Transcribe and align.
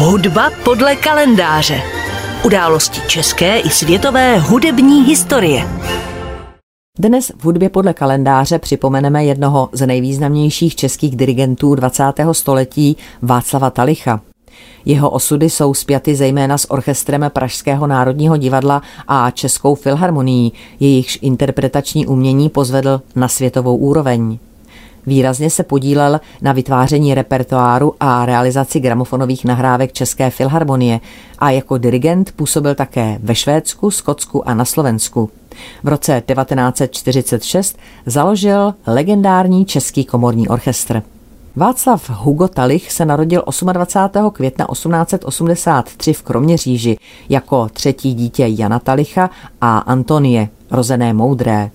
Hudba 0.00 0.50
podle 0.64 0.96
kalendáře. 0.96 1.82
Události 2.44 3.00
české 3.08 3.58
i 3.58 3.70
světové 3.70 4.38
hudební 4.38 5.02
historie. 5.04 5.68
Dnes 6.98 7.32
v 7.38 7.44
hudbě 7.44 7.68
podle 7.68 7.94
kalendáře 7.94 8.58
připomeneme 8.58 9.24
jednoho 9.24 9.68
z 9.72 9.86
nejvýznamnějších 9.86 10.76
českých 10.76 11.16
dirigentů 11.16 11.74
20. 11.74 12.04
století 12.32 12.96
Václava 13.22 13.70
Talicha. 13.70 14.20
Jeho 14.84 15.10
osudy 15.10 15.50
jsou 15.50 15.74
spjaty 15.74 16.14
zejména 16.16 16.58
s 16.58 16.70
orchestrem 16.70 17.30
Pražského 17.32 17.86
národního 17.86 18.36
divadla 18.36 18.82
a 19.08 19.30
Českou 19.30 19.74
filharmonií, 19.74 20.52
jejichž 20.80 21.18
interpretační 21.22 22.06
umění 22.06 22.48
pozvedl 22.48 23.00
na 23.16 23.28
světovou 23.28 23.76
úroveň. 23.76 24.38
Výrazně 25.08 25.50
se 25.50 25.62
podílel 25.62 26.20
na 26.42 26.52
vytváření 26.52 27.14
repertoáru 27.14 27.94
a 28.00 28.26
realizaci 28.26 28.80
gramofonových 28.80 29.44
nahrávek 29.44 29.92
České 29.92 30.30
filharmonie 30.30 31.00
a 31.38 31.50
jako 31.50 31.78
dirigent 31.78 32.32
působil 32.32 32.74
také 32.74 33.18
ve 33.22 33.34
Švédsku, 33.34 33.90
Skotsku 33.90 34.48
a 34.48 34.54
na 34.54 34.64
Slovensku. 34.64 35.30
V 35.84 35.88
roce 35.88 36.22
1946 36.26 37.78
založil 38.06 38.74
legendární 38.86 39.64
Český 39.64 40.04
komorní 40.04 40.48
orchestr. 40.48 41.02
Václav 41.56 42.10
Hugo 42.10 42.48
Talich 42.48 42.92
se 42.92 43.04
narodil 43.04 43.44
28. 43.72 44.30
května 44.30 44.66
1883 44.72 46.12
v 46.12 46.22
Kroměříži 46.22 46.96
jako 47.28 47.68
třetí 47.72 48.14
dítě 48.14 48.44
Jana 48.48 48.78
Talicha 48.78 49.30
a 49.60 49.78
Antonie, 49.78 50.48
rozené 50.70 51.12
Moudré. 51.12 51.70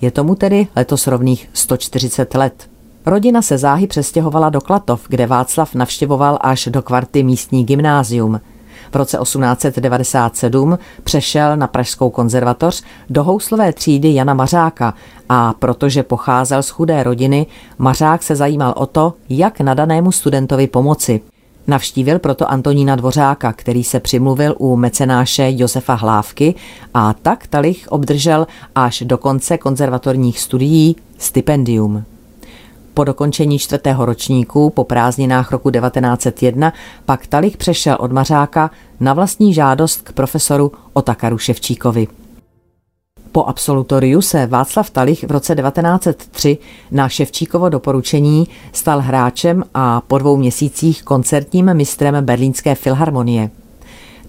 Je 0.00 0.10
tomu 0.10 0.34
tedy 0.34 0.66
letos 0.76 1.06
rovných 1.06 1.50
140 1.52 2.34
let. 2.34 2.68
Rodina 3.08 3.42
se 3.42 3.58
záhy 3.58 3.86
přestěhovala 3.86 4.50
do 4.50 4.60
Klatov, 4.60 5.06
kde 5.08 5.26
Václav 5.26 5.74
navštěvoval 5.74 6.38
až 6.40 6.68
do 6.72 6.82
kvarty 6.82 7.22
místní 7.22 7.64
gymnázium. 7.64 8.40
V 8.92 8.96
roce 8.96 9.18
1897 9.22 10.78
přešel 11.04 11.56
na 11.56 11.66
Pražskou 11.66 12.10
konzervatoř 12.10 12.82
do 13.10 13.24
houslové 13.24 13.72
třídy 13.72 14.14
Jana 14.14 14.34
Mařáka 14.34 14.94
a 15.28 15.52
protože 15.58 16.02
pocházel 16.02 16.62
z 16.62 16.68
chudé 16.70 17.02
rodiny, 17.02 17.46
Mařák 17.78 18.22
se 18.22 18.36
zajímal 18.36 18.74
o 18.76 18.86
to, 18.86 19.12
jak 19.28 19.60
nadanému 19.60 20.12
studentovi 20.12 20.66
pomoci. 20.66 21.20
Navštívil 21.66 22.18
proto 22.18 22.50
Antonína 22.50 22.96
Dvořáka, 22.96 23.52
který 23.52 23.84
se 23.84 24.00
přimluvil 24.00 24.54
u 24.58 24.76
mecenáše 24.76 25.46
Josefa 25.50 25.94
Hlávky 25.94 26.54
a 26.94 27.14
tak 27.14 27.46
Talich 27.46 27.86
obdržel 27.88 28.46
až 28.74 29.02
do 29.06 29.18
konce 29.18 29.58
konzervatorních 29.58 30.40
studií 30.40 30.96
stipendium. 31.18 32.04
Po 32.98 33.04
dokončení 33.04 33.58
čtvrtého 33.58 34.04
ročníku 34.04 34.70
po 34.70 34.84
prázdninách 34.84 35.52
roku 35.52 35.70
1901 35.70 36.72
pak 37.04 37.26
Talich 37.26 37.56
přešel 37.56 37.96
od 38.00 38.12
Mařáka 38.12 38.70
na 39.00 39.14
vlastní 39.14 39.54
žádost 39.54 40.02
k 40.02 40.12
profesoru 40.12 40.72
Otakaru 40.92 41.38
Ševčíkovi. 41.38 42.08
Po 43.32 43.44
absolutoriu 43.44 44.22
se 44.22 44.46
Václav 44.46 44.90
Talich 44.90 45.24
v 45.24 45.30
roce 45.30 45.54
1903 45.54 46.58
na 46.90 47.08
Ševčíkovo 47.08 47.68
doporučení 47.68 48.48
stal 48.72 49.00
hráčem 49.00 49.64
a 49.74 50.00
po 50.00 50.18
dvou 50.18 50.36
měsících 50.36 51.02
koncertním 51.02 51.74
mistrem 51.74 52.24
Berlínské 52.24 52.74
filharmonie. 52.74 53.50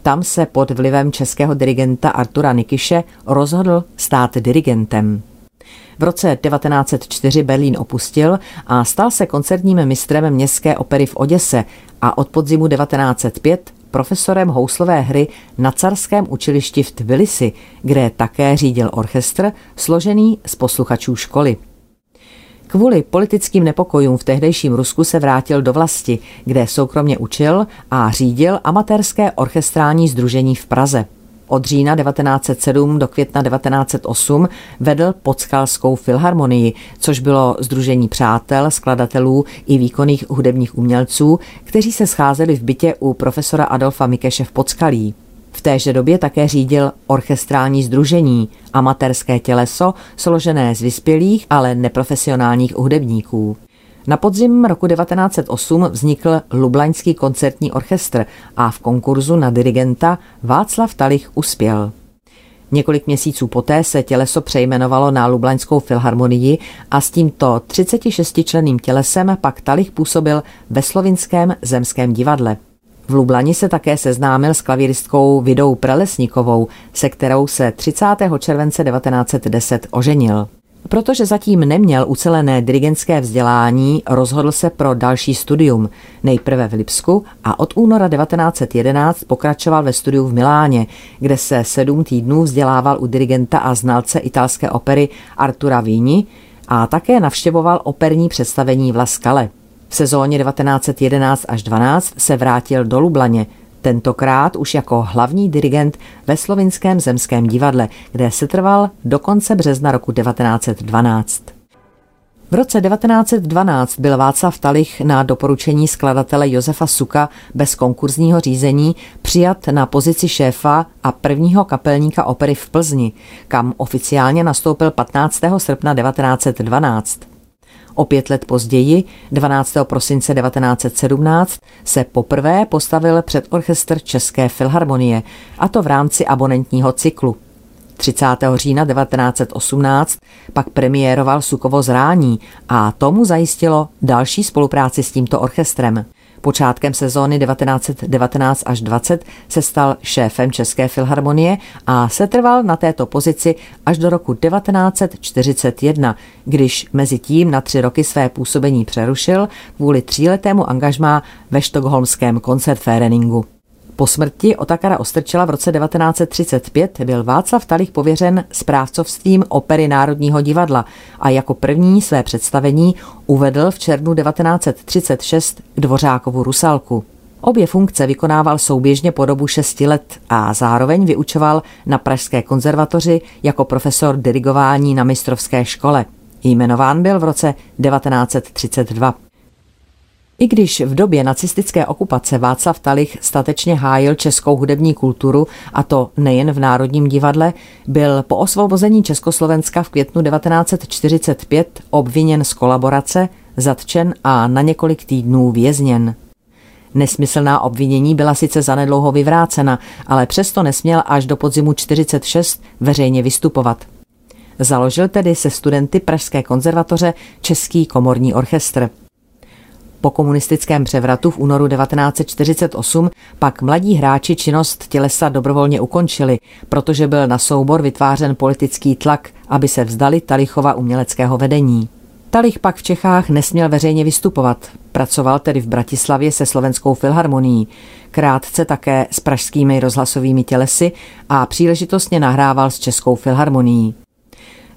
Tam 0.02 0.24
se 0.24 0.46
pod 0.46 0.72
vlivem 0.72 1.12
českého 1.12 1.54
dirigenta 1.54 2.10
Artura 2.10 2.54
Nikiše 2.54 3.04
rozhodl 3.26 3.84
stát 3.98 4.38
dirigentem. 4.38 5.22
V 6.00 6.04
roce 6.04 6.38
1904 6.42 7.44
Berlín 7.44 7.76
opustil 7.80 8.40
a 8.68 8.84
stal 8.84 9.12
se 9.12 9.26
koncertním 9.26 9.86
mistrem 9.86 10.34
městské 10.34 10.78
opery 10.78 11.06
v 11.06 11.16
Oděse 11.16 11.66
a 12.02 12.18
od 12.18 12.30
podzimu 12.30 12.68
1905 12.68 13.74
profesorem 13.92 14.48
houslové 14.48 15.02
hry 15.02 15.28
na 15.58 15.72
carském 15.72 16.26
učilišti 16.30 16.84
v 16.84 16.92
Tbilisi, 16.92 17.54
kde 17.82 18.12
také 18.16 18.58
řídil 18.58 18.90
orchestr 18.94 19.52
složený 19.76 20.40
z 20.46 20.56
posluchačů 20.56 21.16
školy. 21.16 21.58
Kvůli 22.68 23.04
politickým 23.04 23.64
nepokojům 23.64 24.18
v 24.18 24.24
tehdejším 24.24 24.74
Rusku 24.74 25.04
se 25.04 25.20
vrátil 25.20 25.62
do 25.62 25.74
vlasti, 25.74 26.20
kde 26.46 26.68
soukromně 26.68 27.18
učil 27.18 27.68
a 27.92 28.12
řídil 28.12 28.60
amatérské 28.64 29.32
orchestrální 29.32 30.08
združení 30.08 30.56
v 30.56 30.66
Praze. 30.66 31.06
Od 31.50 31.66
října 31.66 31.96
1907 31.96 33.00
do 33.00 33.08
května 33.08 33.44
1908 33.44 34.50
vedl 34.80 35.14
Podskalskou 35.24 35.96
filharmonii, 35.96 36.74
což 37.00 37.20
bylo 37.20 37.56
Združení 37.60 38.08
přátel, 38.08 38.72
skladatelů 38.72 39.46
i 39.66 39.78
výkonných 39.78 40.30
hudebních 40.30 40.78
umělců, 40.78 41.40
kteří 41.64 41.92
se 41.92 42.08
scházeli 42.08 42.56
v 42.56 42.64
bytě 42.64 42.96
u 43.00 43.14
profesora 43.14 43.64
Adolfa 43.64 44.08
Mikeše 44.08 44.44
v 44.44 44.52
Podskalí. 44.52 45.14
V 45.52 45.62
téže 45.62 45.94
době 45.94 46.18
také 46.18 46.48
řídil 46.48 46.92
orchestrální 47.08 47.84
združení, 47.84 48.50
amatérské 48.74 49.40
těleso, 49.40 49.94
složené 50.16 50.76
z 50.76 50.82
vyspělých, 50.82 51.46
ale 51.50 51.76
neprofesionálních 51.76 52.76
hudebníků. 52.76 53.58
Na 54.10 54.18
podzim 54.18 54.66
roku 54.66 54.88
1908 54.88 55.84
vznikl 55.84 56.42
Lublaňský 56.52 57.14
koncertní 57.14 57.72
orchestr 57.72 58.26
a 58.58 58.72
v 58.72 58.80
konkurzu 58.80 59.36
na 59.36 59.50
dirigenta 59.50 60.20
Václav 60.44 60.94
Talich 60.94 61.32
uspěl. 61.36 61.92
Několik 62.72 63.08
měsíců 63.08 63.48
poté 63.48 63.84
se 63.84 64.04
těleso 64.04 64.42
přejmenovalo 64.42 65.12
na 65.12 65.28
Lublaňskou 65.28 65.80
filharmonii 65.80 66.58
a 66.92 67.02
s 67.02 67.12
tímto 67.12 67.62
36-členným 67.68 68.80
tělesem 68.80 69.38
pak 69.42 69.62
Talich 69.62 69.92
působil 69.92 70.44
ve 70.70 70.82
slovinském 70.82 71.56
zemském 71.62 72.14
divadle. 72.14 72.58
V 73.08 73.14
Lublani 73.14 73.54
se 73.54 73.70
také 73.70 73.98
seznámil 73.98 74.54
s 74.54 74.62
klavíristkou 74.62 75.42
Vidou 75.42 75.76
Prelesníkovou, 75.76 76.68
se 76.94 77.10
kterou 77.10 77.48
se 77.48 77.72
30. 77.72 78.06
července 78.40 78.84
1910 78.84 79.88
oženil. 79.92 80.48
Protože 80.90 81.26
zatím 81.26 81.60
neměl 81.60 82.06
ucelené 82.08 82.62
dirigentské 82.62 83.22
vzdělání, 83.22 84.04
rozhodl 84.10 84.52
se 84.52 84.70
pro 84.70 84.94
další 84.94 85.36
studium, 85.36 85.90
nejprve 86.24 86.68
v 86.68 86.74
Lipsku 86.74 87.24
a 87.44 87.60
od 87.60 87.74
února 87.76 88.10
1911 88.10 89.24
pokračoval 89.24 89.84
ve 89.84 89.94
studiu 89.94 90.28
v 90.28 90.34
Miláně, 90.34 90.88
kde 91.20 91.38
se 91.38 91.64
sedm 91.64 92.04
týdnů 92.04 92.44
vzdělával 92.44 92.98
u 93.00 93.08
dirigenta 93.08 93.58
a 93.58 93.76
znalce 93.76 94.20
italské 94.20 94.70
opery 94.70 95.10
Artura 95.38 95.82
Víni 95.82 96.26
a 96.68 96.88
také 96.88 97.20
navštěvoval 97.20 97.82
operní 97.84 98.30
představení 98.30 98.92
v 98.92 98.96
La 98.96 99.06
Scale. 99.06 99.50
V 99.90 99.96
sezóně 99.96 100.38
1911 100.38 101.46
až 101.48 101.64
12 101.64 102.14
se 102.18 102.38
vrátil 102.38 102.84
do 102.86 103.00
Lublaně, 103.00 103.46
tentokrát 103.82 104.56
už 104.56 104.74
jako 104.74 105.02
hlavní 105.10 105.50
dirigent 105.50 105.98
ve 106.28 106.38
slovinském 106.38 107.00
zemském 107.00 107.48
divadle, 107.48 107.90
kde 108.12 108.32
se 108.32 108.48
trval 108.48 108.90
do 109.06 109.20
konce 109.20 109.56
března 109.56 109.92
roku 109.92 110.12
1912. 110.12 111.44
V 112.52 112.54
roce 112.54 112.82
1912 112.82 114.00
byl 114.00 114.18
Václav 114.18 114.60
Talich 114.60 115.02
na 115.02 115.24
doporučení 115.24 115.88
skladatele 115.88 116.50
Josefa 116.50 116.88
Suka 116.88 117.30
bez 117.56 117.76
konkurzního 117.76 118.40
řízení 118.40 118.96
přijat 119.22 119.68
na 119.68 119.86
pozici 119.86 120.30
šéfa 120.30 120.86
a 121.04 121.12
prvního 121.12 121.66
kapelníka 121.66 122.24
opery 122.24 122.56
v 122.56 122.70
Plzni, 122.70 123.14
kam 123.48 123.74
oficiálně 123.78 124.44
nastoupil 124.44 124.92
15. 124.92 125.42
srpna 125.58 125.96
1912. 125.96 127.29
O 128.00 128.06
pět 128.06 128.30
let 128.30 128.46
později, 128.46 129.04
12. 129.32 129.78
prosince 129.84 130.34
1917, 130.34 131.60
se 131.86 132.04
poprvé 132.04 132.66
postavil 132.66 133.22
před 133.22 133.48
orchestr 133.50 134.00
České 134.00 134.50
filharmonie, 134.50 135.24
a 135.58 135.68
to 135.68 135.82
v 135.82 135.88
rámci 135.88 136.26
abonentního 136.26 136.92
cyklu. 136.92 137.36
30. 137.98 138.26
října 138.56 138.86
1918 138.86 140.18
pak 140.54 140.70
premiéroval 140.70 141.42
Sukovo 141.42 141.82
zrání 141.82 142.40
a 142.70 142.92
tomu 142.92 143.26
zajistilo 143.26 143.90
další 144.02 144.44
spolupráci 144.44 145.04
s 145.04 145.12
tímto 145.12 145.40
orchestrem. 145.40 146.06
Počátkem 146.42 146.94
sezóny 146.94 147.40
1919 147.40 148.64
až 148.66 148.82
20 148.82 149.26
se 149.50 149.62
stal 149.62 149.98
šéfem 150.02 150.52
České 150.52 150.88
filharmonie 150.88 151.58
a 151.88 152.10
setrval 152.10 152.64
na 152.64 152.76
této 152.76 153.06
pozici 153.06 153.56
až 153.86 153.98
do 153.98 154.10
roku 154.10 154.34
1941, 154.34 156.16
když 156.46 156.88
mezi 156.94 157.20
tím 157.20 157.52
na 157.52 157.62
tři 157.62 157.82
roky 157.82 158.04
své 158.04 158.30
působení 158.30 158.86
přerušil 158.86 159.50
kvůli 159.78 160.02
tříletému 160.02 160.70
angažmá 160.70 161.24
ve 161.52 161.62
štokholmském 161.62 162.40
koncertféreningu. 162.40 163.59
Po 164.00 164.08
smrti 164.08 164.56
Otakara 164.56 165.00
Ostrčela 165.00 165.46
v 165.46 165.50
roce 165.50 165.72
1935 165.72 167.00
byl 167.02 167.24
Václav 167.24 167.66
Talich 167.66 167.92
pověřen 167.92 168.44
správcovstvím 168.52 169.44
opery 169.50 169.88
Národního 169.88 170.42
divadla 170.42 170.86
a 171.20 171.30
jako 171.30 171.54
první 171.54 172.02
své 172.02 172.24
představení 172.24 172.96
uvedl 173.26 173.72
v 173.72 173.80
červnu 173.80 174.16
1936 174.16 175.62
Dvořákovu 175.78 176.44
Rusalku. 176.44 177.04
Obě 177.42 177.68
funkce 177.68 178.08
vykonával 178.08 178.58
souběžně 178.58 179.12
po 179.12 179.26
dobu 179.26 179.48
šesti 179.48 179.88
let 179.88 180.20
a 180.30 180.54
zároveň 180.54 181.06
vyučoval 181.06 181.64
na 181.86 181.98
Pražské 181.98 182.42
konzervatoři 182.42 183.22
jako 183.44 183.66
profesor 183.66 184.18
dirigování 184.18 184.96
na 184.96 185.04
mistrovské 185.04 185.66
škole. 185.66 186.06
Jmenován 186.44 187.04
byl 187.04 187.20
v 187.20 187.24
roce 187.24 187.54
1932. 187.82 189.29
I 190.40 190.48
když 190.48 190.82
v 190.82 190.96
době 190.96 191.24
nacistické 191.24 191.86
okupace 191.86 192.38
Václav 192.38 192.80
Talich 192.80 193.18
statečně 193.22 193.76
hájil 193.76 194.16
českou 194.16 194.56
hudební 194.56 194.94
kulturu, 194.94 195.48
a 195.74 195.84
to 195.84 196.10
nejen 196.18 196.52
v 196.52 196.60
Národním 196.60 197.08
divadle, 197.08 197.54
byl 197.88 198.24
po 198.24 198.38
osvobození 198.38 199.04
Československa 199.04 199.84
v 199.84 199.90
květnu 199.90 200.22
1945 200.22 201.82
obviněn 201.90 202.44
z 202.44 202.54
kolaborace, 202.54 203.30
zatčen 203.58 204.14
a 204.24 204.48
na 204.48 204.62
několik 204.62 205.06
týdnů 205.06 205.52
vězněn. 205.52 206.16
Nesmyslná 206.94 207.60
obvinění 207.60 208.16
byla 208.16 208.34
sice 208.34 208.62
zanedlouho 208.62 209.12
vyvrácena, 209.12 209.80
ale 210.08 210.26
přesto 210.26 210.64
nesměl 210.64 211.04
až 211.06 211.26
do 211.26 211.36
podzimu 211.36 211.74
46 211.74 212.64
veřejně 212.80 213.24
vystupovat. 213.24 213.86
Založil 214.60 215.08
tedy 215.08 215.36
se 215.36 215.50
studenty 215.50 216.00
Pražské 216.00 216.44
konzervatoře 216.44 217.14
Český 217.42 217.86
komorní 217.86 218.34
orchestr. 218.34 218.90
Po 220.02 220.12
komunistickém 220.12 220.84
převratu 220.84 221.32
v 221.32 221.38
únoru 221.38 221.68
1948 221.68 223.10
pak 223.40 223.62
mladí 223.62 223.96
hráči 223.96 224.36
činnost 224.36 224.88
tělesa 224.88 225.30
dobrovolně 225.30 225.82
ukončili, 225.82 226.40
protože 226.70 227.08
byl 227.08 227.28
na 227.28 227.38
soubor 227.38 227.82
vytvářen 227.82 228.36
politický 228.36 228.96
tlak, 228.96 229.30
aby 229.48 229.68
se 229.68 229.84
vzdali 229.84 230.22
Talichova 230.22 230.74
uměleckého 230.74 231.38
vedení. 231.38 231.90
Talich 232.30 232.60
pak 232.60 232.76
v 232.76 232.84
Čechách 232.84 233.30
nesměl 233.30 233.70
veřejně 233.70 234.04
vystupovat. 234.04 234.70
Pracoval 234.92 235.40
tedy 235.40 235.62
v 235.62 235.68
Bratislavě 235.68 236.32
se 236.32 236.46
slovenskou 236.46 236.94
filharmonií, 236.94 237.68
krátce 238.12 238.66
také 238.66 239.08
s 239.12 239.20
pražskými 239.20 239.80
rozhlasovými 239.80 240.44
tělesy 240.44 240.92
a 241.30 241.46
příležitostně 241.46 242.20
nahrával 242.20 242.72
s 242.72 242.80
českou 242.80 243.16
filharmonií. 243.16 243.96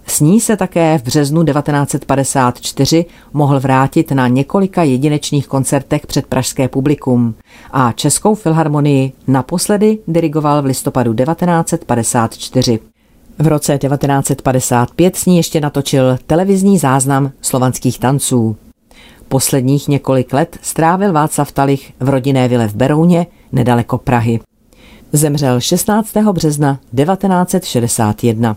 S 0.06 0.20
ní 0.20 0.40
se 0.40 0.56
také 0.56 0.98
v 0.98 1.02
březnu 1.02 1.44
1954 1.44 3.04
mohl 3.32 3.60
vrátit 3.60 4.10
na 4.10 4.28
několika 4.28 4.82
jedinečných 4.82 5.46
koncertech 5.46 6.06
před 6.06 6.26
pražské 6.26 6.68
publikum 6.68 7.34
a 7.70 7.92
Českou 7.92 8.34
filharmonii 8.34 9.12
naposledy 9.26 9.98
dirigoval 10.08 10.62
v 10.62 10.64
listopadu 10.64 11.14
1954. 11.14 12.78
V 13.38 13.46
roce 13.46 13.78
1955 13.78 15.16
s 15.16 15.26
ní 15.26 15.36
ještě 15.36 15.60
natočil 15.60 16.18
televizní 16.26 16.78
záznam 16.78 17.30
slovanských 17.40 17.98
tanců. 17.98 18.56
Posledních 19.28 19.88
několik 19.88 20.32
let 20.32 20.58
strávil 20.62 21.12
Václav 21.12 21.52
Talich 21.52 21.92
v 22.00 22.08
rodinné 22.08 22.48
vile 22.48 22.68
v 22.68 22.74
Berouně, 22.74 23.26
nedaleko 23.52 23.98
Prahy. 23.98 24.40
Zemřel 25.12 25.60
16. 25.60 26.16
března 26.32 26.78
1961. 26.96 28.56